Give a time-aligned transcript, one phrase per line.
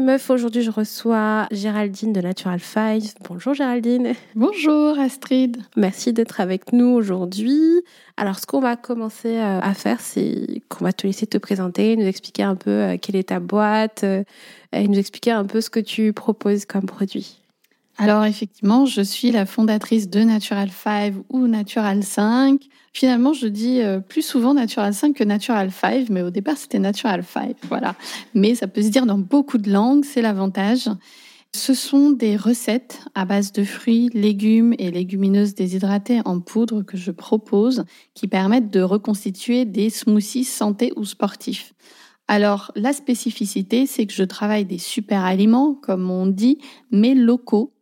[0.00, 3.12] Les meufs, aujourd'hui je reçois Géraldine de Natural Five.
[3.28, 4.14] Bonjour Géraldine.
[4.34, 5.58] Bonjour Astrid.
[5.76, 7.82] Merci d'être avec nous aujourd'hui.
[8.16, 11.96] Alors ce qu'on va commencer euh, à faire, c'est qu'on va te laisser te présenter,
[11.96, 14.24] nous expliquer un peu euh, quelle est ta boîte euh,
[14.72, 17.39] et nous expliquer un peu ce que tu proposes comme produit.
[18.02, 22.58] Alors effectivement, je suis la fondatrice de Natural 5 ou Natural 5.
[22.94, 26.78] Finalement, je dis euh, plus souvent Natural 5 que Natural 5, mais au départ, c'était
[26.78, 27.56] Natural 5.
[27.68, 27.94] Voilà.
[28.32, 30.88] Mais ça peut se dire dans beaucoup de langues, c'est l'avantage.
[31.54, 36.96] Ce sont des recettes à base de fruits, légumes et légumineuses déshydratées en poudre que
[36.96, 41.74] je propose qui permettent de reconstituer des smoothies santé ou sportifs.
[42.28, 46.56] Alors, la spécificité, c'est que je travaille des super aliments, comme on dit,
[46.90, 47.74] mais locaux,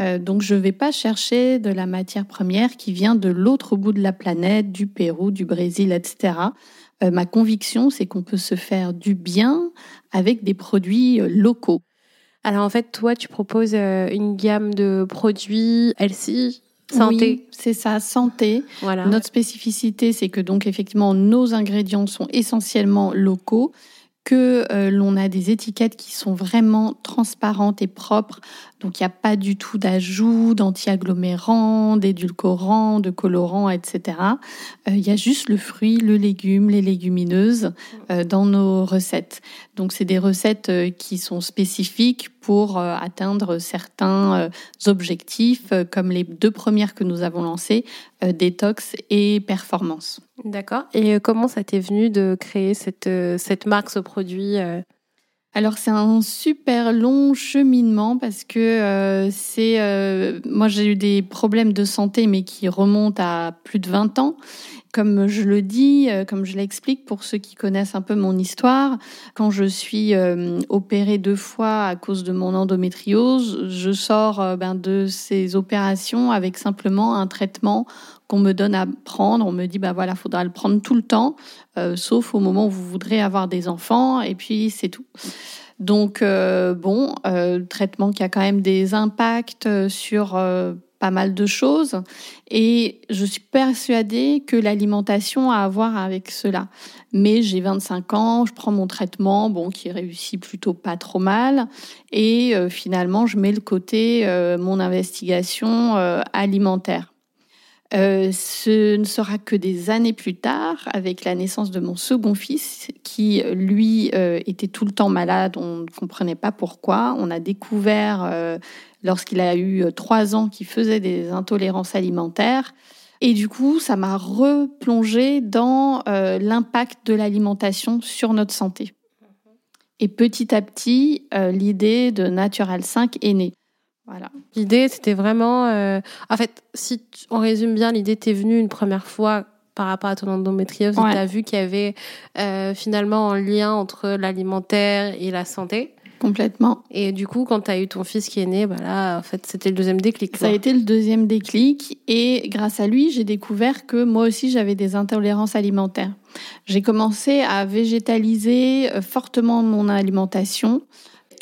[0.00, 3.76] euh, donc je ne vais pas chercher de la matière première qui vient de l'autre
[3.76, 6.34] bout de la planète, du Pérou, du Brésil, etc.
[7.02, 9.70] Euh, ma conviction, c'est qu'on peut se faire du bien
[10.10, 11.82] avec des produits euh, locaux.
[12.44, 16.60] Alors en fait, toi, tu proposes une gamme de produits LC
[16.92, 17.24] Santé.
[17.24, 18.64] Oui, c'est ça, santé.
[18.82, 19.06] Voilà.
[19.06, 23.72] Notre spécificité, c'est que donc effectivement nos ingrédients sont essentiellement locaux
[24.24, 28.40] que euh, l'on a des étiquettes qui sont vraiment transparentes et propres.
[28.82, 34.18] Donc il n'y a pas du tout d'ajout d'anti-agglomérants, d'édulcorants, de colorants, etc.
[34.88, 37.72] Euh, il y a juste le fruit, le légume, les légumineuses
[38.10, 39.40] euh, dans nos recettes.
[39.76, 44.50] Donc c'est des recettes qui sont spécifiques pour atteindre certains
[44.86, 47.84] objectifs, comme les deux premières que nous avons lancées,
[48.20, 50.20] détox et performance.
[50.44, 50.84] D'accord.
[50.92, 54.80] Et euh, comment ça t'est venu de créer cette, euh, cette marque, ce produit euh?
[55.54, 61.84] Alors c'est un super long cheminement parce que c'est moi j'ai eu des problèmes de
[61.84, 64.36] santé mais qui remontent à plus de 20 ans
[64.92, 68.98] comme je le dis, comme je l'explique pour ceux qui connaissent un peu mon histoire,
[69.34, 70.12] quand je suis
[70.68, 76.58] opérée deux fois à cause de mon endométriose, je sors ben, de ces opérations avec
[76.58, 77.86] simplement un traitement
[78.32, 79.44] qu'on me donne à prendre.
[79.44, 81.36] On me dit, bah voilà, faudra le prendre tout le temps,
[81.76, 85.04] euh, sauf au moment où vous voudrez avoir des enfants, et puis c'est tout.
[85.78, 90.40] Donc euh, bon, euh, traitement qui a quand même des impacts sur
[91.02, 92.00] pas mal de choses,
[92.48, 96.68] et je suis persuadée que l'alimentation a à voir avec cela.
[97.12, 101.66] Mais j'ai 25 ans, je prends mon traitement, bon, qui réussit plutôt pas trop mal,
[102.12, 104.24] et finalement, je mets le côté
[104.60, 105.96] mon investigation
[106.32, 107.11] alimentaire.
[107.94, 112.34] Euh, ce ne sera que des années plus tard, avec la naissance de mon second
[112.34, 117.14] fils, qui lui euh, était tout le temps malade, on ne comprenait pas pourquoi.
[117.18, 118.58] On a découvert, euh,
[119.02, 122.72] lorsqu'il a eu trois ans, qu'il faisait des intolérances alimentaires.
[123.20, 128.94] Et du coup, ça m'a replongé dans l'impact de l'alimentation sur notre santé.
[130.00, 133.52] Et petit à petit, l'idée de Natural 5 est née.
[134.06, 134.30] Voilà.
[134.56, 135.66] L'idée, c'était vraiment.
[135.66, 140.10] Euh, en fait, si on résume bien, l'idée t'est venue une première fois par rapport
[140.10, 140.96] à ton endométriose.
[140.96, 141.94] Tu as vu qu'il y avait
[142.38, 145.94] euh, finalement un lien entre l'alimentaire et la santé.
[146.18, 146.84] Complètement.
[146.92, 149.22] Et du coup, quand tu as eu ton fils qui est né, bah là, en
[149.22, 150.36] fait, c'était le deuxième déclic.
[150.36, 151.98] Ça a été le deuxième déclic.
[152.06, 156.12] Et grâce à lui, j'ai découvert que moi aussi, j'avais des intolérances alimentaires.
[156.64, 160.82] J'ai commencé à végétaliser euh, fortement mon alimentation.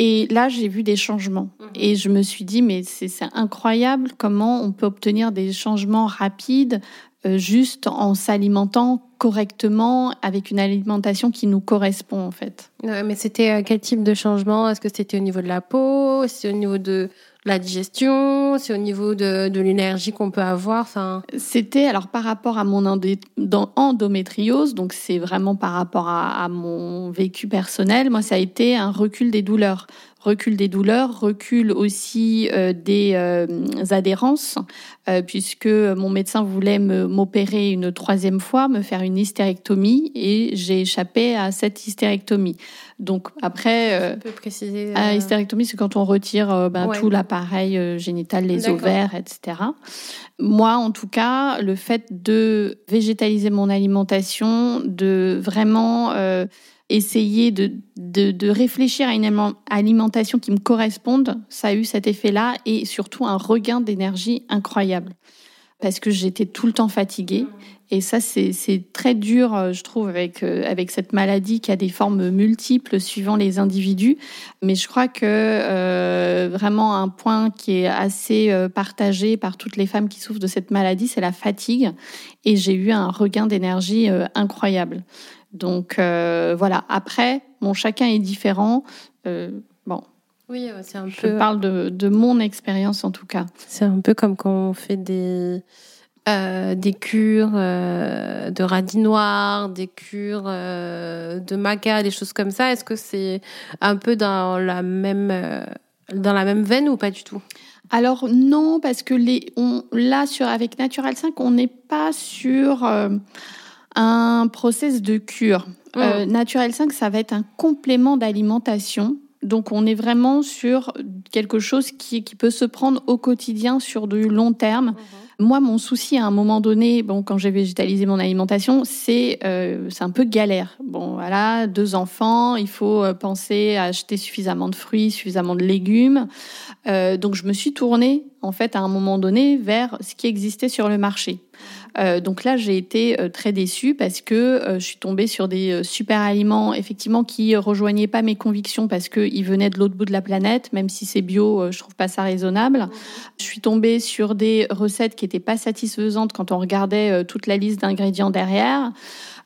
[0.03, 1.51] Et là, j'ai vu des changements.
[1.61, 1.69] Mhm.
[1.75, 6.81] Et je me suis dit, mais c'est incroyable comment on peut obtenir des changements rapides
[7.27, 12.73] euh, juste en s'alimentant correctement avec une alimentation qui nous correspond en fait.
[12.83, 14.71] mais c'était euh, quel type de changement?
[14.71, 16.27] Est-ce que c'était au niveau de la peau?
[16.27, 17.11] C'était au niveau de
[17.47, 20.83] la digestion, c'est au niveau de, de l'énergie qu'on peut avoir.
[20.83, 22.85] Enfin, c'était alors par rapport à mon
[23.77, 28.11] endométriose, donc c'est vraiment par rapport à, à, mon vécu personnel.
[28.11, 29.87] Moi, ça a été un recul des douleurs
[30.21, 33.47] recul des douleurs, recul aussi euh, des euh,
[33.91, 34.57] adhérences,
[35.09, 40.83] euh, puisque mon médecin voulait m'opérer une troisième fois, me faire une hystérectomie, et j'ai
[40.83, 42.57] échappé à cette hystérectomie.
[42.99, 44.93] Donc après, peux préciser.
[44.95, 49.63] À hystérectomie, c'est quand on retire ben, tout l'appareil génital, les ovaires, etc.
[50.39, 56.13] Moi, en tout cas, le fait de végétaliser mon alimentation, de vraiment
[56.91, 62.07] essayer de, de, de, réfléchir à une alimentation qui me corresponde, ça a eu cet
[62.07, 65.15] effet-là et surtout un regain d'énergie incroyable.
[65.81, 67.47] Parce que j'étais tout le temps fatiguée.
[67.93, 71.77] Et ça, c'est très dur, euh, je trouve, avec, euh, avec cette maladie qui a
[71.77, 74.17] des formes multiples suivant les individus.
[74.63, 79.87] Mais je crois que euh, vraiment un point qui est assez partagé par toutes les
[79.87, 81.91] femmes qui souffrent de cette maladie, c'est la fatigue.
[82.45, 85.03] Et j'ai eu un regain d'énergie incroyable.
[85.53, 86.85] Donc euh, voilà.
[86.89, 88.85] Après, bon, chacun est différent.
[89.27, 89.51] Euh,
[89.87, 90.03] bon.
[90.49, 93.47] Oui, c'est un je parle de, de mon expérience en tout cas.
[93.57, 95.63] C'est un peu comme quand on fait des
[96.29, 102.51] euh, des cures euh, de radis noirs, des cures euh, de maca, des choses comme
[102.51, 102.73] ça.
[102.73, 103.41] Est-ce que c'est
[103.81, 105.65] un peu dans la même euh,
[106.13, 107.41] dans la même veine ou pas du tout?
[107.91, 112.85] Alors non, parce que les on là sur avec Natural 5, on n'est pas sur
[113.97, 115.67] un process de cure.
[115.97, 115.99] Mmh.
[115.99, 119.17] Euh, Naturel 5, ça va être un complément d'alimentation.
[119.43, 120.93] Donc on est vraiment sur
[121.31, 124.91] quelque chose qui, qui, peut se prendre au quotidien sur du long terme.
[124.91, 124.97] Mmh.
[125.41, 129.89] Moi, mon souci à un moment donné, bon, quand j'ai végétalisé mon alimentation, c'est euh,
[129.89, 130.77] c'est un peu galère.
[130.85, 135.65] Bon, voilà, deux enfants, il faut euh, penser à acheter suffisamment de fruits, suffisamment de
[135.65, 136.29] légumes.
[136.87, 140.27] Euh, donc je me suis tournée en fait à un moment donné vers ce qui
[140.27, 141.39] existait sur le marché.
[141.99, 145.49] Euh, donc là, j'ai été euh, très déçue parce que euh, je suis tombée sur
[145.49, 150.05] des super aliments, effectivement, qui rejoignaient pas mes convictions parce qu'ils venaient de l'autre bout
[150.05, 152.89] de la planète, même si c'est bio, je trouve pas ça raisonnable.
[153.39, 157.57] Je suis tombée sur des recettes qui étaient pas satisfaisantes quand on regardait toute la
[157.57, 158.93] liste d'ingrédients derrière.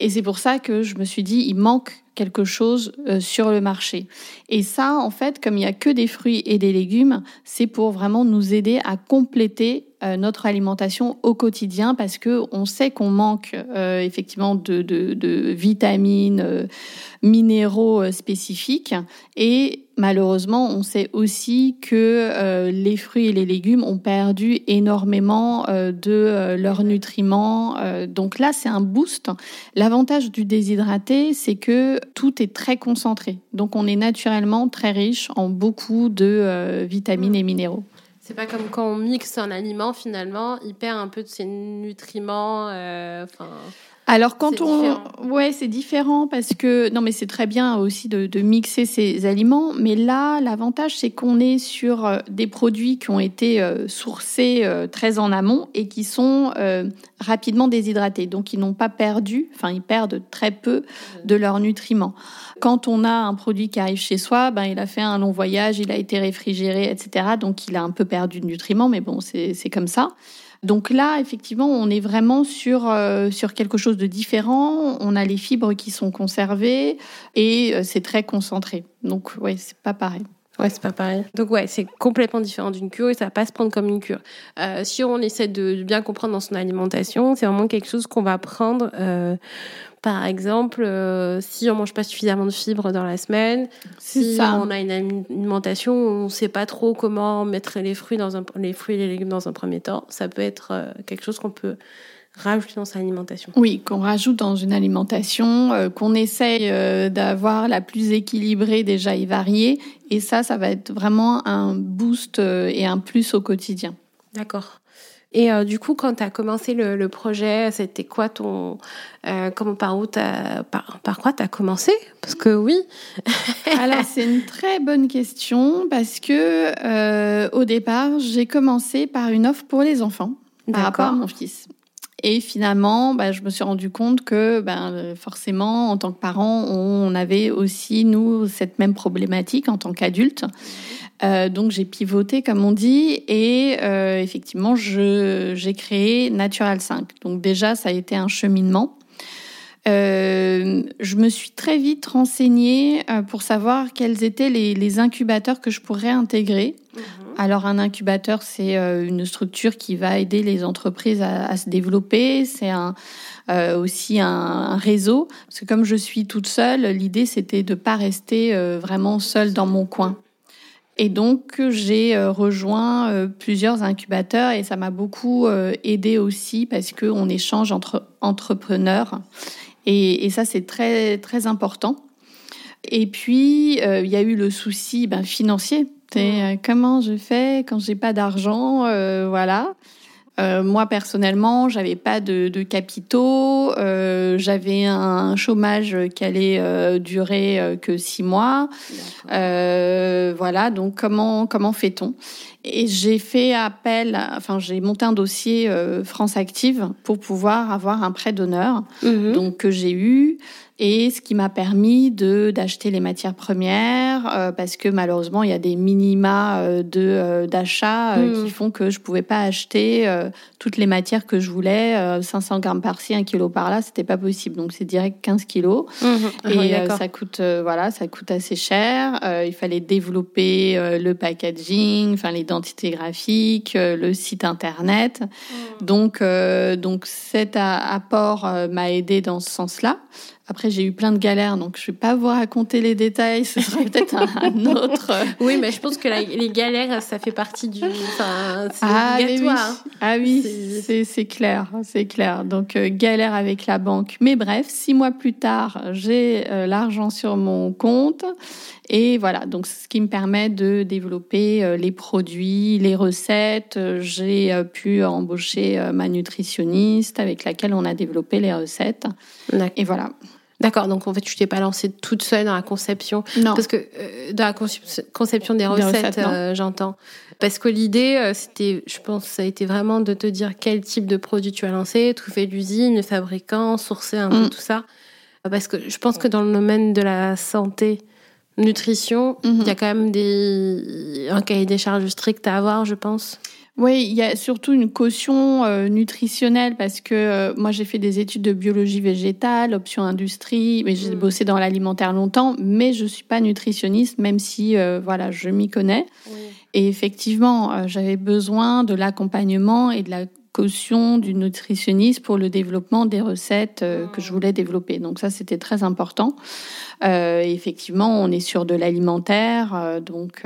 [0.00, 3.61] Et c'est pour ça que je me suis dit, il manque quelque chose sur le
[3.61, 4.06] marché.
[4.49, 7.67] Et ça, en fait, comme il n'y a que des fruits et des légumes, c'est
[7.67, 13.11] pour vraiment nous aider à compléter notre alimentation au quotidien parce que on sait qu'on
[13.11, 16.67] manque euh, effectivement de vitamines, euh,
[17.23, 18.95] minéraux spécifiques
[19.37, 26.56] et malheureusement on sait aussi que les fruits et les légumes ont perdu énormément de
[26.59, 27.77] leurs nutriments.
[28.06, 29.31] donc là c'est un boost.
[29.75, 33.39] L'avantage du déshydraté c'est que tout est très concentré.
[33.53, 37.85] Donc on est naturellement très riche en beaucoup de vitamines et minéraux.
[38.26, 41.44] C'est pas comme quand on mixe un aliment, finalement, il perd un peu de ses
[41.44, 42.71] nutriments.
[42.71, 43.26] Euh,
[44.06, 48.27] alors quand on, ouais, c'est différent parce que non, mais c'est très bien aussi de,
[48.27, 49.73] de, mixer ces aliments.
[49.73, 54.61] Mais là, l'avantage c'est qu'on est sur euh, des produits qui ont été euh, sourcés
[54.65, 56.53] euh, très en amont et qui sont
[57.21, 60.85] rapidement déshydratés, donc ils n'ont pas perdu, enfin ils perdent très peu
[61.25, 62.15] de leurs nutriments.
[62.61, 65.31] Quand on a un produit qui arrive chez soi, ben il a fait un long
[65.31, 67.37] voyage, il a été réfrigéré, etc.
[67.41, 70.11] Donc il a un peu perdu de nutriments, mais bon, c'est comme ça.
[70.65, 74.97] Donc là, effectivement, on est vraiment sur euh, sur quelque chose de différent.
[75.01, 76.97] On a les fibres qui sont conservées
[77.35, 78.85] et euh, c'est très concentré.
[79.03, 80.23] Donc ouais, c'est pas pareil.
[80.59, 81.25] Ouais, c'est pas pareil.
[81.35, 84.01] Donc ouais, c'est complètement différent d'une cure et ça va pas se prendre comme une
[84.01, 84.21] cure.
[84.59, 88.23] Euh, si on essaie de bien comprendre dans son alimentation, c'est vraiment quelque chose qu'on
[88.23, 88.91] va prendre
[90.05, 93.69] par exemple, euh, si on mange pas suffisamment de fibres dans la semaine,
[93.99, 94.61] si ça.
[94.63, 98.44] on a une alimentation où on sait pas trop comment mettre les fruits dans un,
[98.56, 101.39] les fruits et les légumes dans un premier temps, ça peut être euh, quelque chose
[101.39, 101.77] qu'on peut
[102.34, 103.51] rajouter dans sa alimentation.
[103.56, 106.70] Oui, qu'on rajoute dans une alimentation, euh, qu'on essaye
[107.11, 109.81] d'avoir la plus équilibrée déjà et variée.
[110.11, 113.94] Et ça, ça va être vraiment un boost et un plus au quotidien.
[114.34, 114.82] D'accord.
[115.34, 118.79] Et euh, du coup, quand tu as commencé le, le projet, c'était quoi ton.
[119.26, 121.93] Euh, comment, par, où par, par quoi tu as commencé?
[122.20, 122.76] Parce que oui.
[123.81, 129.46] Alors, c'est une très bonne question parce que euh, au départ, j'ai commencé par une
[129.46, 130.34] offre pour les enfants
[130.72, 131.67] par rapport à mon fils.
[132.22, 136.64] Et finalement, bah, je me suis rendu compte que ben, forcément, en tant que parent,
[136.64, 140.44] on avait aussi, nous, cette même problématique en tant qu'adultes.
[141.25, 147.09] Euh, donc j'ai pivoté comme on dit et euh, effectivement j'ai créé Natural 5.
[147.23, 148.99] Donc déjà ça a été un cheminement.
[149.89, 155.61] euh, je me suis très vite renseignée euh, pour savoir quels étaient les, les incubateurs
[155.61, 156.77] que je pourrais intégrer.
[156.95, 157.03] Mhm.
[157.37, 161.69] Alors un incubateur, c'est euh, une structure qui va aider les entreprises à, à se
[161.69, 162.45] développer.
[162.45, 162.95] C'est un,
[163.51, 165.29] euh, aussi un, un, réseau.
[165.47, 169.67] Parce que comme je suis toute seule, l'idée c'était de pas rester vraiment seule dans
[169.67, 170.17] mon coin.
[170.96, 175.48] Et donc j'ai rejoint plusieurs incubateurs et ça m'a beaucoup
[175.82, 179.20] aidé aussi parce que on échange entre entrepreneurs
[179.86, 181.96] et, et ça, c'est très, très important.
[182.84, 185.86] Et puis, euh, il y a eu le souci ben, financier.
[186.17, 189.74] Euh, comment je fais quand j'ai pas d'argent euh, Voilà.
[190.41, 197.79] Euh, moi personnellement, j'avais pas de, de capitaux, euh, j'avais un chômage qui allait durer
[197.81, 198.69] que six mois.
[199.29, 202.14] voilà, donc comment comment fait-on?
[202.64, 208.03] Et j'ai fait appel, enfin j'ai monté un dossier euh, France Active pour pouvoir avoir
[208.03, 209.32] un prêt d'honneur, mhm.
[209.32, 210.38] donc que j'ai eu
[210.81, 215.51] et ce qui m'a permis de d'acheter les matières premières euh, parce que malheureusement il
[215.51, 218.45] y a des minima euh, de euh, d'achat hmm.
[218.45, 219.85] qui font que je pouvais pas acheter
[220.59, 224.57] toutes les matières que je voulais 500 grammes par-ci un kilo par-là c'était pas possible
[224.57, 226.51] donc c'est direct 15 kilos hmm.
[226.51, 232.91] et ça coûte voilà ça coûte assez cher il fallait développer le packaging enfin l'identité
[232.91, 235.85] graphique le site internet hmm.
[235.85, 236.23] donc
[236.79, 239.99] donc cet apport m'a aidé dans ce sens-là
[240.46, 243.46] après, j'ai eu plein de galères, donc je vais pas vous raconter les détails.
[243.46, 245.10] Ce sera peut-être un, autre.
[245.41, 247.82] oui, mais je pense que les galères, ça fait partie du.
[247.82, 249.48] Enfin, c'est ah, oui.
[250.03, 250.44] Ah oui,
[251.06, 252.44] c'est clair, c'est clair.
[252.44, 254.19] Donc euh, galère avec la banque.
[254.20, 258.27] Mais bref, six mois plus tard, j'ai euh, l'argent sur mon compte.
[258.91, 263.79] Et voilà, donc ce qui me permet de développer euh, les produits, les recettes.
[264.01, 269.06] J'ai pu embaucher ma nutritionniste avec laquelle on a développé les recettes.
[269.77, 270.10] Et voilà.
[270.61, 273.25] D'accord, donc en fait, tu t'es pas lancée toute seule dans la conception.
[273.39, 273.55] Non.
[273.55, 274.55] Parce que euh, dans la
[275.13, 276.96] conception des recettes, euh, j'entends.
[277.41, 280.81] Parce que l'idée, euh, c'était, je pense, ça a été vraiment de te dire quel
[280.81, 284.51] type de produit tu as lancé, trouver l'usine, le fabricant, sourcer un peu mm.
[284.51, 284.84] tout ça.
[285.43, 288.01] Parce que je pense que dans le domaine de la santé,
[288.56, 289.61] nutrition, mm-hmm.
[289.61, 293.41] il y a quand même des, un cahier des charges strict à avoir, je pense.
[293.77, 297.99] Oui, il y a surtout une caution euh, nutritionnelle parce que euh, moi j'ai fait
[297.99, 301.19] des études de biologie végétale, option industrie, mais j'ai mm.
[301.19, 305.69] bossé dans l'alimentaire longtemps, mais je suis pas nutritionniste, même si euh, voilà je m'y
[305.69, 306.07] connais.
[306.73, 313.07] Et effectivement, j'avais besoin de l'accompagnement et de la caution du nutritionniste pour le développement
[313.07, 314.99] des recettes que je voulais développer.
[314.99, 316.35] Donc ça, c'était très important.
[317.01, 320.43] effectivement, on est sur de l'alimentaire, donc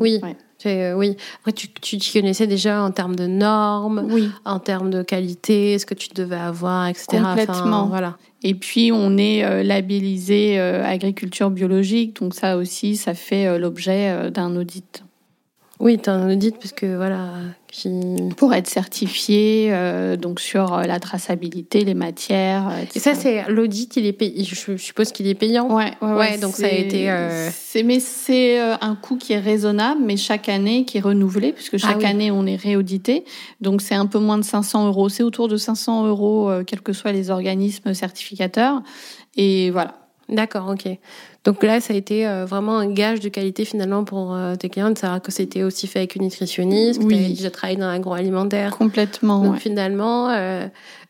[0.00, 0.20] oui.
[0.66, 1.16] Euh, oui.
[1.40, 4.30] Après, tu, tu t'y connaissais déjà en termes de normes, oui.
[4.44, 7.06] en termes de qualité, ce que tu devais avoir, etc.
[7.10, 7.86] Complètement.
[7.86, 8.16] voilà.
[8.42, 14.30] Et puis, on est euh, labellisé euh, agriculture biologique, donc ça aussi, ça fait l'objet
[14.30, 15.04] d'un audit.
[15.80, 17.30] Oui, tu as un audit parce que voilà,
[17.68, 17.90] qui...
[18.36, 22.70] pour être certifié euh, donc sur euh, la traçabilité, les matières.
[22.82, 22.90] Etc.
[22.96, 24.44] Et ça, c'est l'audit, il est payé.
[24.44, 25.74] Je suppose qu'il est payant.
[25.74, 27.10] Ouais, ouais, ouais donc ça a été.
[27.10, 27.48] Euh...
[27.52, 31.52] C'est mais c'est euh, un coût qui est raisonnable, mais chaque année qui est renouvelé
[31.54, 33.24] puisque chaque ah année on est réaudité.
[33.62, 35.08] Donc c'est un peu moins de 500 euros.
[35.08, 38.82] C'est autour de 500 euros, quels que soient les organismes certificateurs.
[39.34, 39.94] Et voilà.
[40.30, 40.88] D'accord, ok.
[41.44, 44.68] Donc là, ça a été euh, vraiment un gage de qualité finalement pour euh, tes
[44.68, 47.16] clients de savoir que c'était aussi fait avec une nutritionniste, oui.
[47.16, 48.76] que tu déjà travaillé dans l'agroalimentaire.
[48.76, 49.42] Complètement.
[49.44, 50.66] Donc finalement, euh,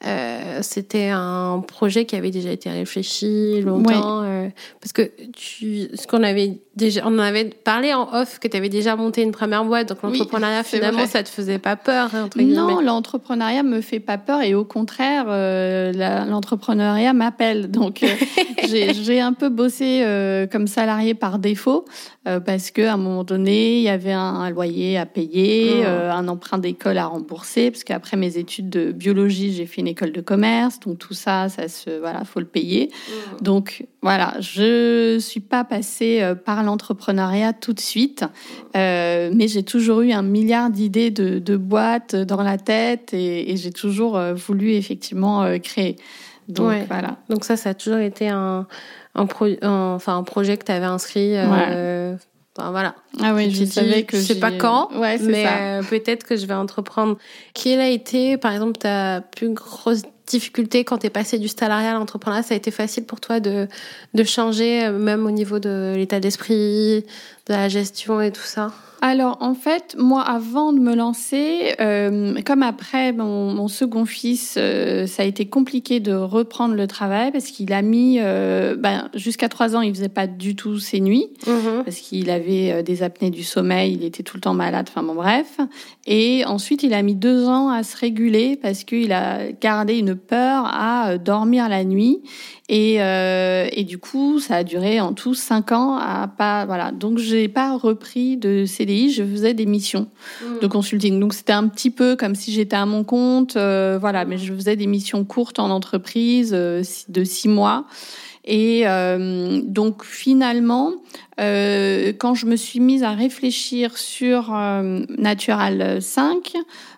[0.07, 4.23] euh, c'était un projet qui avait déjà été réfléchi longtemps.
[4.23, 4.49] Euh,
[4.81, 8.57] parce que tu, ce qu'on avait déjà, on en avait parlé en off que tu
[8.57, 12.25] avais déjà monté une première boîte, donc l'entrepreneuriat finalement ça te faisait pas peur hein,
[12.25, 15.93] entre Non, l'entrepreneuriat me fait pas peur et au contraire, euh,
[16.29, 17.71] l'entrepreneuriat m'appelle.
[17.71, 18.05] Donc
[18.69, 20.05] j'ai un peu bossé
[20.51, 21.85] comme salarié par défaut
[22.25, 26.11] parce que à un moment donné il y avait un, loyer à payer, oh.
[26.11, 30.13] un emprunt d'école à rembourser parce qu'après mes études de biologie j'ai fait une école
[30.13, 32.91] de commerce, donc tout ça, ça se, voilà, faut le payer.
[32.91, 33.43] Mmh.
[33.43, 38.25] Donc voilà, je suis pas passée euh, par l'entrepreneuriat tout de suite,
[38.77, 43.53] euh, mais j'ai toujours eu un milliard d'idées de, de, boîtes dans la tête et,
[43.53, 45.97] et j'ai toujours euh, voulu effectivement euh, créer.
[46.49, 47.19] Donc voilà.
[47.29, 48.67] Donc ça, ça a toujours été un,
[49.15, 51.35] un, pro, enfin un projet que tu avais inscrit.
[51.35, 52.17] Ouais.
[52.57, 52.95] Enfin, voilà.
[53.23, 56.47] Ah oui, je, savais que je sais pas quand, ouais, mais euh, peut-être que je
[56.47, 57.17] vais entreprendre.
[57.55, 61.91] Quelle a été, par exemple, ta plus grosse difficultés quand tu es passé du salariat
[61.91, 63.69] à l'entrepreneuriat Ça a été facile pour toi de,
[64.15, 67.05] de changer, euh, même au niveau de l'état d'esprit,
[67.47, 68.73] de la gestion et tout ça?
[69.03, 75.07] Alors en fait, moi avant de me lancer, euh, comme après mon, second fils, euh,
[75.07, 79.49] ça a été compliqué de reprendre le travail parce qu'il a mis, euh, ben, jusqu'à
[79.49, 81.85] trois ans, il faisait pas du tout ses nuits mhm.
[81.85, 84.87] parce qu'il avait des apnées du sommeil, il était tout le temps malade.
[84.91, 85.59] Enfin bon bref.
[86.07, 90.15] Et ensuite, il a mis deux ans à se réguler parce qu'il a gardé une
[90.27, 92.21] peur à dormir la nuit
[92.69, 96.93] et, et du coup, ça a duré en tout cinq ans à pas voilà.
[96.93, 100.09] Donc j'ai pas repris de CDI je faisais des missions
[100.61, 100.71] de hmm.
[100.71, 101.21] consulting.
[101.21, 104.25] Donc c'était un petit peu comme si j'étais à mon compte, euh, voilà.
[104.25, 107.87] Mais je faisais des missions courtes en entreprise euh, de six mois.
[108.45, 110.95] Et euh, donc finalement,
[111.39, 116.53] quand je me suis mise à réfléchir sur Natural 5,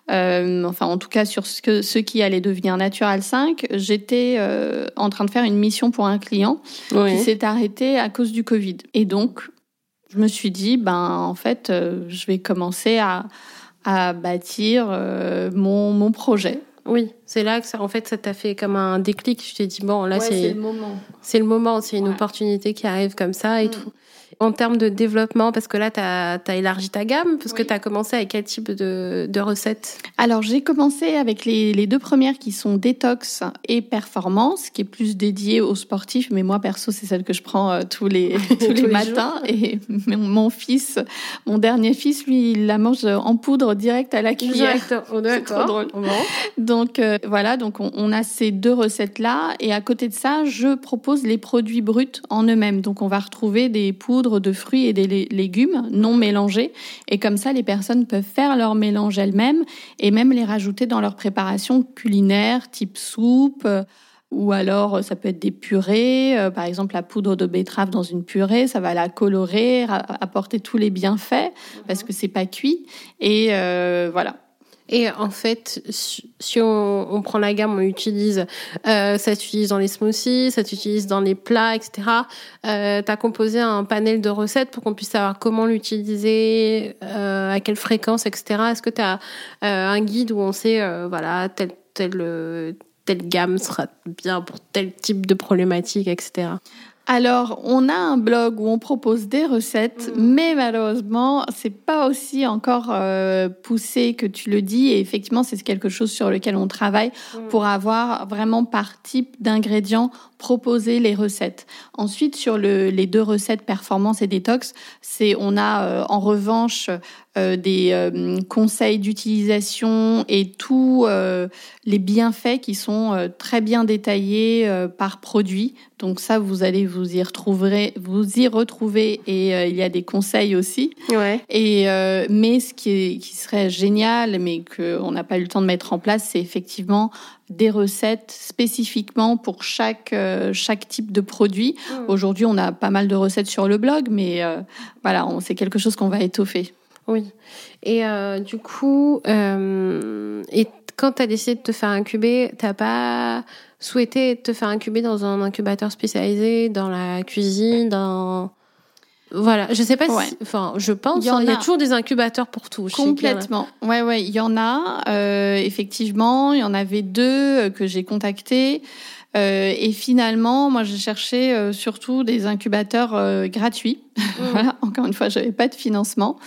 [0.09, 4.37] enfin en tout cas sur ce, que, ce qui allait devenir Natural 5, j'étais
[4.97, 8.43] en train de faire une mission pour un client qui s'est arrêté à cause du
[8.43, 8.77] Covid.
[8.93, 9.49] Et donc
[10.13, 13.25] je me suis dit, ben en fait, euh, je vais commencer à,
[13.83, 16.59] à bâtir euh, mon, mon projet.
[16.85, 19.43] Oui, c'est là que ça, en fait, ça t'a fait comme un déclic.
[19.47, 20.99] Je t'ai dit, bon, là, c'est le moment.
[21.21, 23.71] C'est le moment, c'est une opportunité qui arrive comme ça et mm.
[23.71, 23.93] tout.
[24.39, 27.73] En termes de développement, parce que là, tu as, élargi ta gamme, parce que tu
[27.73, 29.99] as commencé avec quel type de, de recettes?
[30.17, 34.85] Alors, j'ai commencé avec les, les, deux premières qui sont détox et performance, qui est
[34.85, 38.35] plus dédiée aux sportifs, mais moi, perso, c'est celle que je prends euh, tous les,
[38.59, 39.41] tous, les, matins.
[39.47, 40.99] et mon, fils,
[41.45, 44.75] mon dernier fils, lui, il la mange en poudre direct à la cuillère.
[45.11, 45.87] Oh, c'est trop drôle.
[46.57, 49.53] Donc, euh, voilà, donc on, on a ces deux recettes-là.
[49.59, 52.81] Et à côté de ça, je propose les produits bruts en eux-mêmes.
[52.81, 56.73] Donc, on va retrouver des poudres de fruits et des légumes non mélangés.
[57.07, 59.63] Et comme ça, les personnes peuvent faire leur mélange elles-mêmes
[59.99, 63.63] et même les rajouter dans leur préparation culinaire, type soupe.
[63.65, 63.83] Euh,
[64.31, 67.91] ou alors, euh, ça peut être des purées, euh, par exemple la poudre de betterave
[67.91, 71.53] dans une purée, ça va la colorer, apporter tous les bienfaits
[71.87, 72.07] parce mhm.
[72.07, 72.85] que c'est pas cuit.
[73.19, 73.49] Et
[74.11, 74.37] voilà.
[74.89, 78.45] Et en fait, si on, prend la gamme, on utilise,
[78.85, 82.01] euh, ça s'utilise dans les smoothies, ça s'utilise dans les plats, etc.
[82.65, 87.53] Euh, tu as composé un panel de recettes pour qu'on puisse savoir comment l'utiliser, euh,
[87.53, 88.61] à quelle fréquence, etc.
[88.71, 89.19] Est-ce que tu as
[89.63, 92.75] euh, un guide où on sait, voilà, tel, tel,
[93.05, 96.49] telle gamme sera bien pour tel type de problématique, etc.
[97.05, 100.21] Alors, on a un blog où on propose des recettes, mm.
[100.21, 104.87] mais malheureusement, c'est pas aussi encore euh, poussé que tu le dis.
[104.87, 107.47] Et effectivement, c'est quelque chose sur lequel on travaille mm.
[107.49, 110.11] pour avoir vraiment par type d'ingrédients
[110.43, 111.65] proposer les recettes.
[111.93, 116.89] Ensuite, sur le, les deux recettes performance et détox, c'est on a euh, en revanche
[117.37, 121.07] euh, des euh, conseils d'utilisation et tous
[121.85, 125.75] les bienfaits qui sont très bien détaillés par produit.
[125.99, 130.03] Donc ça, vous allez vous y retrouver, vous y retrouver et il y a des
[130.03, 130.93] conseils aussi.
[131.09, 131.39] Ouais.
[131.49, 131.85] Et
[132.29, 135.67] mais ce qui, est, qui serait génial, mais qu'on n'a pas eu le temps de
[135.67, 137.11] mettre en place, c'est effectivement
[137.49, 141.75] des recettes spécifiquement pour chaque euh, chaque type de produit.
[141.75, 141.93] Mmh.
[142.07, 144.61] Aujourd'hui, on a pas mal de recettes sur le blog, mais euh,
[145.03, 146.73] voilà, c'est quelque chose qu'on va étoffer.
[147.07, 147.25] Oui.
[147.83, 153.43] Et euh, du coup, et quand tu as décidé de te faire incuber, t'as pas
[153.79, 158.51] souhaité te faire incuber dans un incubateur spécialisé dans la cuisine, dans
[159.33, 162.45] voilà, je sais pas si, enfin, je pense, il y, hein, a, toujours des incubateurs
[162.45, 162.87] pour tout.
[162.93, 163.67] Complètement.
[163.81, 165.01] Ouais, ouais, il y en a.
[165.07, 167.23] Euh, effectivement, il y en avait deux
[167.59, 168.83] euh, que j'ai contactés.
[169.35, 173.99] Euh, et finalement, moi, j'ai cherché euh, surtout des incubateurs euh, gratuits.
[174.17, 174.21] Mmh.
[174.51, 176.37] voilà, encore une fois, j'avais pas de financement.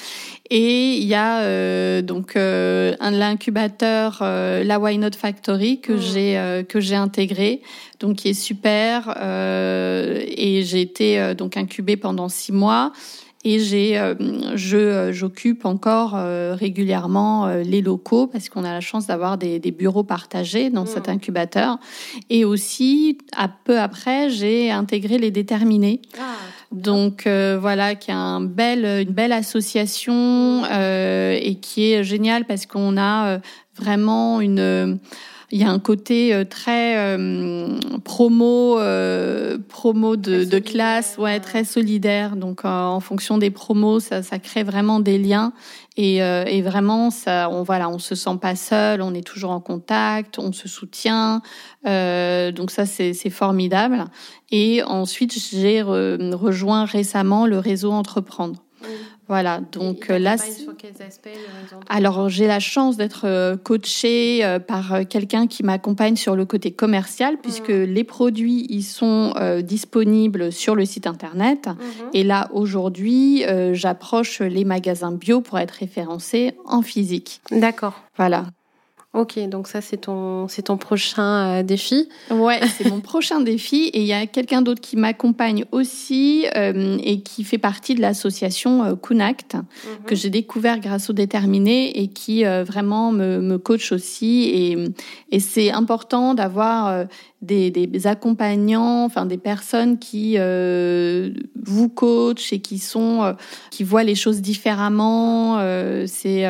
[0.51, 6.01] Et il y a euh, donc un l'incubateur la Why Not Factory que mmh.
[6.01, 7.62] j'ai que j'ai intégré,
[7.99, 9.16] donc qui est super.
[9.18, 12.92] et j'ai été donc incubée pendant six mois
[13.46, 14.16] et j'ai euh,
[14.56, 19.61] je euh, j'occupe encore euh, régulièrement les locaux parce qu'on a la chance d'avoir des,
[19.61, 21.12] des, bureaux partagés dans cet mmh.
[21.12, 21.78] incubateur.
[22.28, 26.02] Et aussi à peu après j'ai intégré les déterminés.
[26.18, 26.35] Ah,
[26.72, 27.28] donc
[27.61, 33.38] voilà qui est un bel une belle association et qui est géniale parce qu'on a
[33.76, 34.98] vraiment une
[35.52, 41.38] il y a un côté euh, très euh, promo, euh, promo de, de, classe, ouais,
[41.38, 42.35] très solidaire.
[42.35, 45.52] Donc, en fonction des promos, ça, ça crée vraiment des liens.
[45.96, 49.61] Et, et, vraiment, ça, on voilà, on se sent pas seul, on est toujours en
[49.61, 51.40] contact, on se soutient.
[51.85, 54.04] donc ça, c'est formidable.
[54.50, 58.62] Et ensuite, j'ai rejoint récemment le réseau Entreprendre.
[59.28, 60.38] Voilà, donc là.
[60.38, 61.28] Sur quels aspects,
[61.88, 67.70] alors j'ai la chance d'être coachée par quelqu'un qui m'accompagne sur le côté commercial, puisque
[67.70, 67.82] mmh.
[67.82, 71.66] les produits ils sont disponibles sur le site internet.
[71.66, 71.74] Mmh.
[72.14, 77.40] Et là aujourd'hui, j'approche les magasins bio pour être référencés en physique.
[77.50, 78.00] D'accord.
[78.16, 78.46] Voilà.
[79.16, 82.07] Ok, donc ça c'est ton c'est ton prochain euh, défi.
[82.31, 86.98] Ouais, c'est mon prochain défi et il y a quelqu'un d'autre qui m'accompagne aussi euh,
[87.02, 90.05] et qui fait partie de l'association euh, Kunact mhm.
[90.05, 94.76] que j'ai découvert grâce au déterminé et qui vraiment me, me coach aussi et,
[95.31, 97.07] et c'est important d'avoir
[97.40, 103.35] des, des, accompagnants, enfin des personnes qui vous coachent et qui sont
[103.70, 105.59] qui voient les choses différemment.
[106.07, 106.44] c'est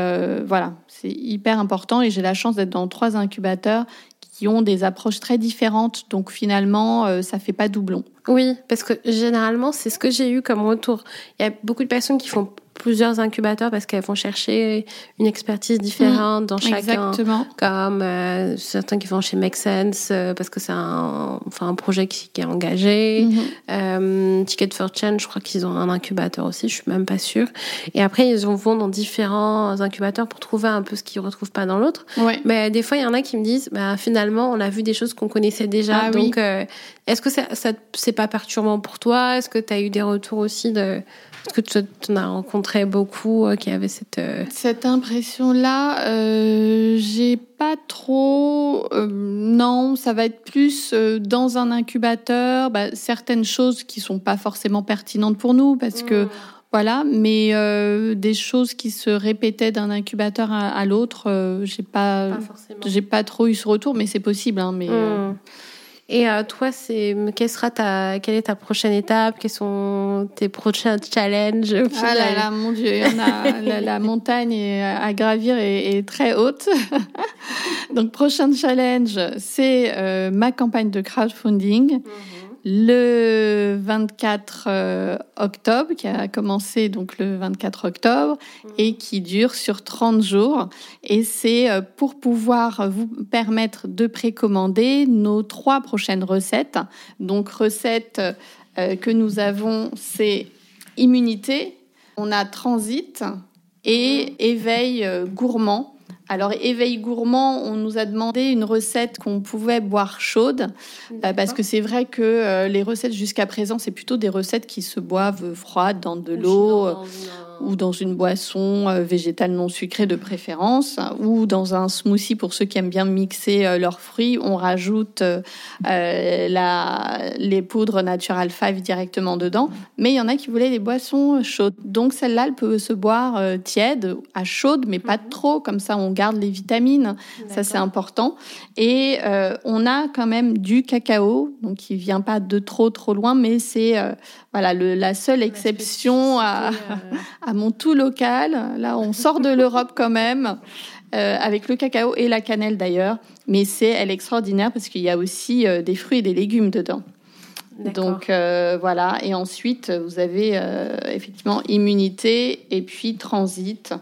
[0.44, 3.84] voilà, c'est hyper important et j'ai la chance d'être dans trois incubateurs
[4.20, 6.04] qui ont des approches très différentes.
[6.10, 8.04] Donc finalement, euh, ça fait pas doublon.
[8.28, 11.04] Oui, parce que généralement, c'est ce que j'ai eu comme retour.
[11.38, 14.86] Il y a beaucoup de personnes qui font plusieurs incubateurs parce qu'elles vont chercher
[15.18, 16.76] une expertise différente mmh, dans chacun.
[16.76, 17.46] Exactement.
[17.58, 21.74] Comme euh, certains qui vont chez Make Sense euh, parce que c'est un, enfin, un
[21.74, 23.24] projet qui, qui est engagé.
[23.24, 23.38] Mmh.
[23.70, 27.18] Euh, Ticket for Change, je crois qu'ils ont un incubateur aussi, je suis même pas
[27.18, 27.48] sûre.
[27.94, 31.66] Et après, ils vont dans différents incubateurs pour trouver un peu ce qu'ils retrouvent pas
[31.66, 32.06] dans l'autre.
[32.16, 32.40] Ouais.
[32.44, 34.82] Mais des fois, il y en a qui me disent, bah, finalement, on a vu
[34.82, 36.02] des choses qu'on connaissait déjà.
[36.06, 36.38] Ah donc,
[37.06, 39.36] est-ce que ça, ça c'est pas perturbant pour toi?
[39.36, 41.02] Est-ce que tu as eu des retours aussi de
[41.46, 44.18] est-ce que tu en as rencontré beaucoup euh, qui avaient cette...
[44.18, 48.88] Euh, cette impression-là, euh, j'ai pas trop...
[48.92, 54.36] Euh, non, ça va être plus dans un incubateur, bah, certaines choses qui sont pas
[54.36, 56.24] forcément pertinentes pour nous parce que...
[56.24, 56.28] Hmm.
[56.72, 57.52] Voilà, mais
[58.16, 62.38] des choses qui se répétaient d'un incubateur à, l'autre, j'ai pas, pas
[62.84, 64.60] j'ai pas trop eu ce retour, mais c'est possible.
[64.60, 65.36] Hein, mais hmm.
[66.08, 69.38] Et euh, toi, c'est quelle sera ta quelle est ta prochaine étape?
[69.40, 73.98] Quels sont tes prochains challenges Ah là là, mon Dieu, il y en a, la,
[74.00, 76.68] montagne à gravir est, très haute.
[77.94, 81.94] Donc prochain challenge, c'est euh, ma campagne de crowdfunding.
[81.94, 88.68] Mhm le 24 euh, octobre, qui a commencé donc le 24 octobre mmh.
[88.78, 90.68] et qui dure sur 30 jours.
[91.04, 96.80] Et c'est euh, pour pouvoir vous permettre de précommander nos trois prochaines recettes.
[97.20, 98.20] Donc recettes
[98.78, 100.48] euh, que nous avons, c'est
[100.96, 101.78] immunité,
[102.16, 103.22] on a transit
[103.84, 104.34] et mmh.
[104.40, 105.96] éveil gourmand.
[106.28, 110.68] Alors, éveil gourmand, on nous a demandé une recette qu'on pouvait boire chaude,
[111.24, 114.66] euh, parce que c'est vrai que euh, les recettes jusqu'à présent, c'est plutôt des recettes
[114.66, 116.88] qui se boivent froides dans de l'eau
[117.60, 122.54] ou dans une boisson euh, végétale non sucrée de préférence, ou dans un smoothie pour
[122.54, 125.40] ceux qui aiment bien mixer euh, leurs fruits, on rajoute euh,
[125.82, 129.70] la, les poudres Natural 5 directement dedans.
[129.98, 131.74] Mais il y en a qui voulaient des boissons chaudes.
[131.84, 135.28] Donc celle-là, elle peut se boire tiède, à chaude, mais pas mhm.
[135.30, 137.16] trop, comme ça on garde les vitamines.
[137.48, 138.36] Ça c'est important.
[138.76, 139.18] Et
[139.64, 143.58] on a quand même du cacao, donc il vient pas de trop trop loin, mais
[143.58, 143.94] c'est
[144.52, 146.70] voilà le, la seule exception à,
[147.46, 148.74] à mon tout local.
[148.78, 150.58] Là, on sort de l'Europe quand même,
[151.14, 153.18] euh, avec le cacao et la cannelle d'ailleurs.
[153.46, 156.70] Mais c'est elle extraordinaire parce qu'il y a aussi euh, des fruits et des légumes
[156.70, 157.02] dedans.
[157.94, 159.18] Donc euh, voilà.
[159.22, 160.58] Et ensuite, vous avez
[161.08, 163.92] effectivement immunité et puis transit.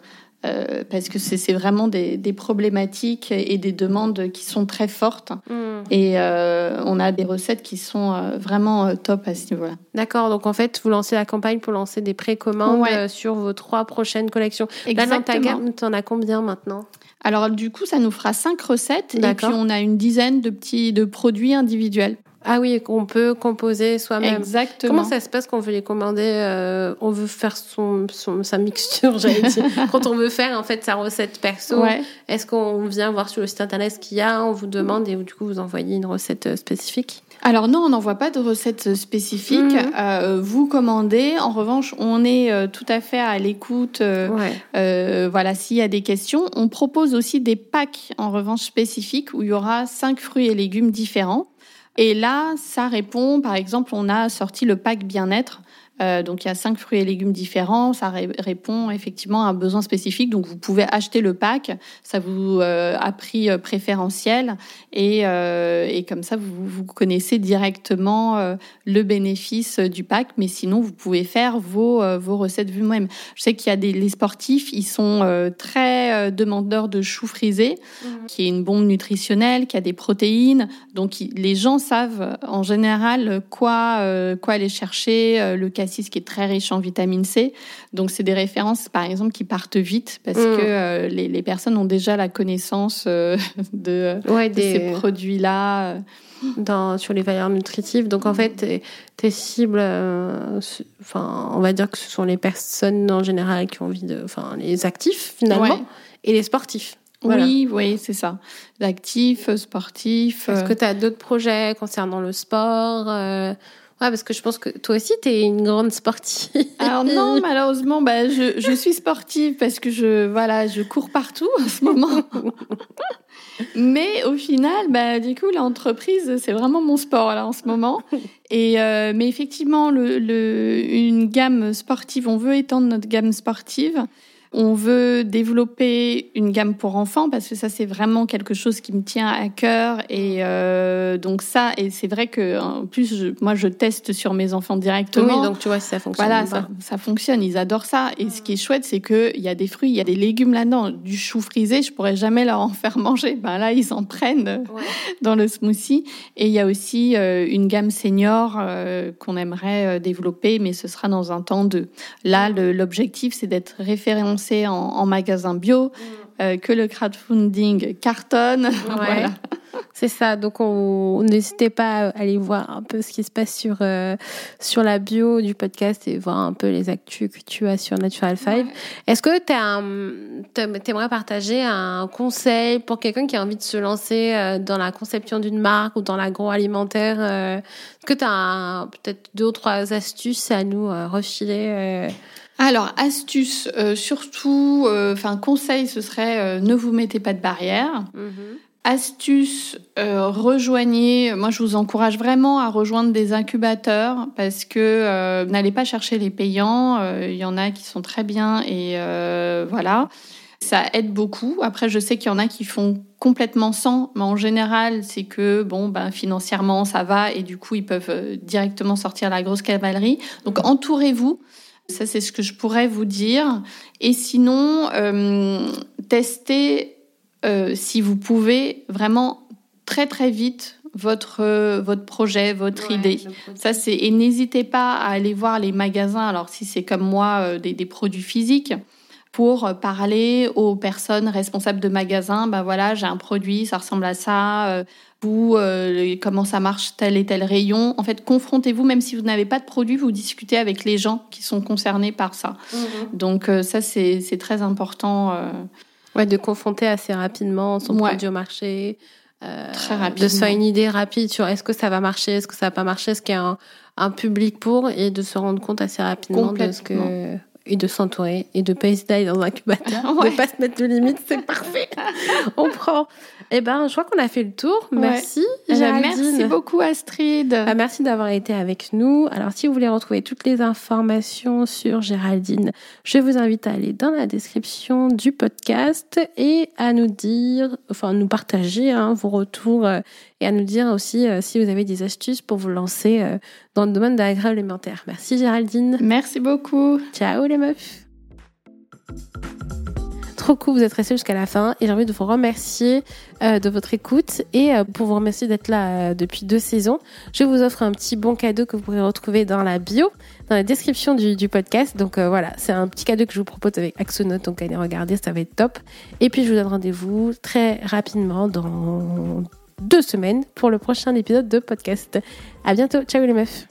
[0.44, 5.32] Euh, parce que c'est vraiment des, problématiques et des demandes qui sont très fortes.
[5.48, 5.82] Hmm.
[5.90, 9.74] Et euh, on a des recettes qui sont euh, vraiment top à ce niveau-là.
[9.94, 13.84] D'accord, donc en fait, vous lancez la campagne pour lancer des précommandes sur vos trois
[13.86, 14.68] prochaines collections.
[14.86, 15.10] Exactement.
[15.10, 16.84] Là, dans ta gamme, tu en as combien maintenant?
[17.22, 20.50] Alors du coup, ça nous fera cinq recettes et puis on a une dizaine de
[20.50, 22.18] petits de produits individuels.
[22.44, 24.36] Ah oui, qu'on peut composer soi-même.
[24.36, 24.90] Exactement.
[24.90, 28.06] Comment ça se passe quand on veut les commander euh, On veut faire son,
[28.42, 29.64] sa mixture, j'allais dire.
[29.90, 31.82] quand on veut faire en fait sa recette perso,
[32.28, 35.08] est-ce qu'on vient voir sur le site internet ce qu'il y a On vous demande
[35.08, 37.22] et du coup vous envoyez une recette euh, spécifique?
[37.42, 39.60] Alors non, on n'envoie pas de recette spécifique.
[39.60, 39.92] Mhm.
[39.98, 41.34] Euh, vous commandez.
[41.38, 44.02] En revanche, on est tout à fait à l'écoute.
[44.72, 49.42] voilà, s'il y a des questions, on propose aussi des packs en revanche spécifiques où
[49.42, 51.46] il y aura cinq fruits et légumes différents.
[51.96, 55.60] Et là, ça répond, par exemple, on a sorti le pack bien-être
[56.02, 57.92] euh, donc il y a cinq fruits et légumes différents.
[57.92, 60.30] Ça répond effectivement à un besoin spécifique.
[60.30, 61.76] Donc vous pouvez acheter le pack.
[62.02, 64.56] Ça vous euh, a prix euh, préférentiel
[64.92, 70.28] et, et comme ça vous, vous connaissez directement le bénéfice du pack.
[70.36, 73.08] Mais sinon vous pouvez faire vos vos recettes vous-même.
[73.34, 77.76] Je sais qu'il y a des les sportifs, ils sont très demandeurs de choux frisés,
[77.76, 78.08] mmh.
[78.28, 80.68] qui est une bombe nutritionnelle, qui a des protéines.
[80.94, 86.46] Donc les gens savent en général quoi quoi aller chercher, le cassis qui est très
[86.46, 87.52] riche en vitamine C.
[87.92, 90.56] Donc, c'est des références, par exemple, qui partent vite parce Mm.
[90.58, 95.96] que les, les personnes ont déjà la connaissance de, Ouais, de des- ces produits-là.
[96.58, 98.06] dans, sur les valeurs nutritives.
[98.06, 98.82] Donc en fait, tes,
[99.16, 100.60] tes cibles, euh,
[101.00, 104.20] enfin, on va dire que ce sont les personnes en général qui ont envie de,
[104.24, 105.82] enfin, les actifs finalement, Ouais.
[106.22, 106.98] et les sportifs.
[107.22, 107.44] Voilà.
[107.46, 108.38] Oui, oui, c'est ça.
[108.82, 110.50] Actif, sportif.
[110.50, 113.54] Est-ce euh, que tu as d'autres projets concernant le sport euh,
[114.04, 116.50] Ouais, parce que je pense que toi aussi, tu es une grande sportive.
[116.78, 121.48] Alors non, malheureusement, bah, je, je suis sportive parce que je voilà, je cours partout
[121.58, 122.22] en ce moment.
[123.74, 128.02] Mais au final, bah, du coup, l'entreprise, c'est vraiment mon sport là en ce moment.
[128.50, 134.04] Et euh, mais effectivement, le, le, une gamme sportive, on veut étendre notre gamme sportive.
[134.56, 138.92] On veut développer une gamme pour enfants parce que ça c'est vraiment quelque chose qui
[138.92, 143.34] me tient à cœur et euh, donc ça et c'est vrai que en plus je-
[143.40, 145.40] moi je teste sur mes enfants directement.
[145.40, 146.26] Oui, donc tu vois si ça fonctionne.
[146.26, 148.10] Voilà, ça, ça fonctionne, ils adorent ça.
[148.16, 150.14] Et ce qui est chouette, c'est qu'il y a des fruits, il y a des
[150.14, 150.90] légumes là-dedans.
[150.90, 153.34] Du chou frisé, je pourrais jamais leur en faire manger.
[153.34, 154.82] Ben là, ils en prennent Ouais.
[155.20, 156.04] dans le smoothie.
[156.36, 160.86] Et il y a aussi euh, une gamme senior euh, qu'on aimerait développer, mais ce
[160.86, 161.88] sera dans un temps de.
[162.22, 165.92] Là, le- l'objectif, c'est d'être référencé en, en magasin bio,
[166.40, 168.68] euh, que le crowdfunding cartonne.
[168.86, 169.30] Voilà.
[169.92, 170.34] C'est ça.
[170.34, 174.16] Donc, on n'hésitez pas à aller voir un peu ce qui se passe sur euh,
[174.58, 177.96] sur la bio du podcast et voir un peu les actus que tu as sur
[177.98, 178.66] Natural Five.
[179.06, 184.32] Est-ce que tu aimerais partager un conseil pour quelqu'un qui a envie de se lancer
[184.34, 189.46] euh, dans la conception d'une marque ou dans l'agroalimentaire Est-ce que tu as peut-être deux
[189.46, 192.08] ou trois astuces à nous refiler
[192.58, 197.40] Alors, astuce, euh, surtout, euh, enfin, conseil, ce serait euh, ne vous mettez pas de
[197.40, 198.04] barrière.
[198.84, 201.34] Astuce, euh, rejoignez.
[201.34, 206.30] Moi, je vous encourage vraiment à rejoindre des incubateurs parce que n'allez pas chercher les
[206.30, 207.02] payants.
[207.22, 208.98] Il y en a qui sont très bien et
[209.70, 210.10] voilà.
[210.60, 211.56] Ça aide beaucoup.
[211.62, 215.24] Après, je sais qu'il y en a qui font complètement sans, mais en général, c'est
[215.24, 219.62] que bon, ben financièrement, ça va et du coup, ils peuvent directement sortir la grosse
[219.62, 220.18] cavalerie.
[220.44, 221.40] Donc, entourez-vous.
[221.88, 223.62] Ça, c'est ce que je pourrais vous dire.
[224.00, 225.68] Et sinon, euh,
[226.08, 226.96] testez
[227.44, 229.46] euh, si vous pouvez vraiment
[229.84, 233.20] très très vite votre euh, votre projet, votre idée.
[233.54, 236.26] Ça c'est et n'hésitez pas à aller voir les magasins.
[236.26, 238.72] Alors si c'est comme moi euh, des, des produits physiques
[239.34, 242.46] pour euh, parler aux personnes responsables de magasins.
[242.46, 244.68] Ben voilà, j'ai un produit, ça ressemble à ça.
[244.68, 244.84] euh,
[245.22, 247.94] vous, euh, comment ça marche tel et tel rayon.
[247.96, 251.24] En fait, confrontez-vous, même si vous n'avez pas de produit, vous discutez avec les gens
[251.30, 252.56] qui sont concernés par ça.
[253.14, 255.32] Donc euh, ça, c'est c'est très important.
[255.32, 255.50] euh,
[256.14, 258.10] Ouais, de confronter assez rapidement son Ouais.
[258.10, 258.98] produit au marché.
[259.42, 260.28] euh, Très De rapidement.
[260.28, 262.70] se faire une idée rapide sur est-ce que ça va marcher, est-ce que ça va
[262.70, 263.58] pas marcher, est-ce qu'il y a un,
[263.96, 266.94] un public pour, et de se rendre compte assez rapidement de ce que.
[267.66, 270.30] Et de s'entourer, et de pas hésiter dans un incubateur, Ouais.
[270.30, 271.88] de pas se mettre de limites, c'est parfait.
[272.58, 273.08] On prend.
[273.50, 274.86] Eh ben, je crois qu'on a fait le tour.
[274.92, 274.98] Ouais.
[274.98, 276.12] Merci, Eh ben, Géraldine.
[276.30, 277.54] merci beaucoup, Astrid.
[277.54, 279.28] Ah, merci d'avoir été avec nous.
[279.30, 282.72] Alors, si vous voulez retrouver toutes les informations sur Géraldine,
[283.02, 288.12] je vous invite à aller dans la description du podcast et à nous dire, enfin,
[288.12, 290.00] nous partager hein, vos retours euh,
[290.40, 293.38] et à nous dire aussi euh, si vous avez des astuces pour vous lancer euh,
[293.74, 295.04] dans le domaine de l'agroalimentaire.
[295.06, 295.98] Merci Géraldine.
[296.00, 297.00] Merci beaucoup.
[297.12, 298.04] Ciao les meufs.
[300.36, 303.02] Trop cool, vous êtes restés jusqu'à la fin et j'ai envie de vous remercier
[303.42, 306.98] euh, de votre écoute et euh, pour vous remercier d'être là euh, depuis deux saisons.
[307.32, 310.12] Je vous offre un petit bon cadeau que vous pourrez retrouver dans la bio,
[310.50, 311.96] dans la description du, du podcast.
[311.96, 315.16] Donc voilà, c'est un petit cadeau que je vous propose avec Axonote, donc allez regarder,
[315.16, 315.78] ça va être top.
[316.20, 319.44] Et puis je vous donne rendez-vous très rapidement dans
[319.80, 322.18] deux semaines pour le prochain épisode de podcast.
[322.64, 323.02] À bientôt.
[323.02, 323.66] Ciao les meufs.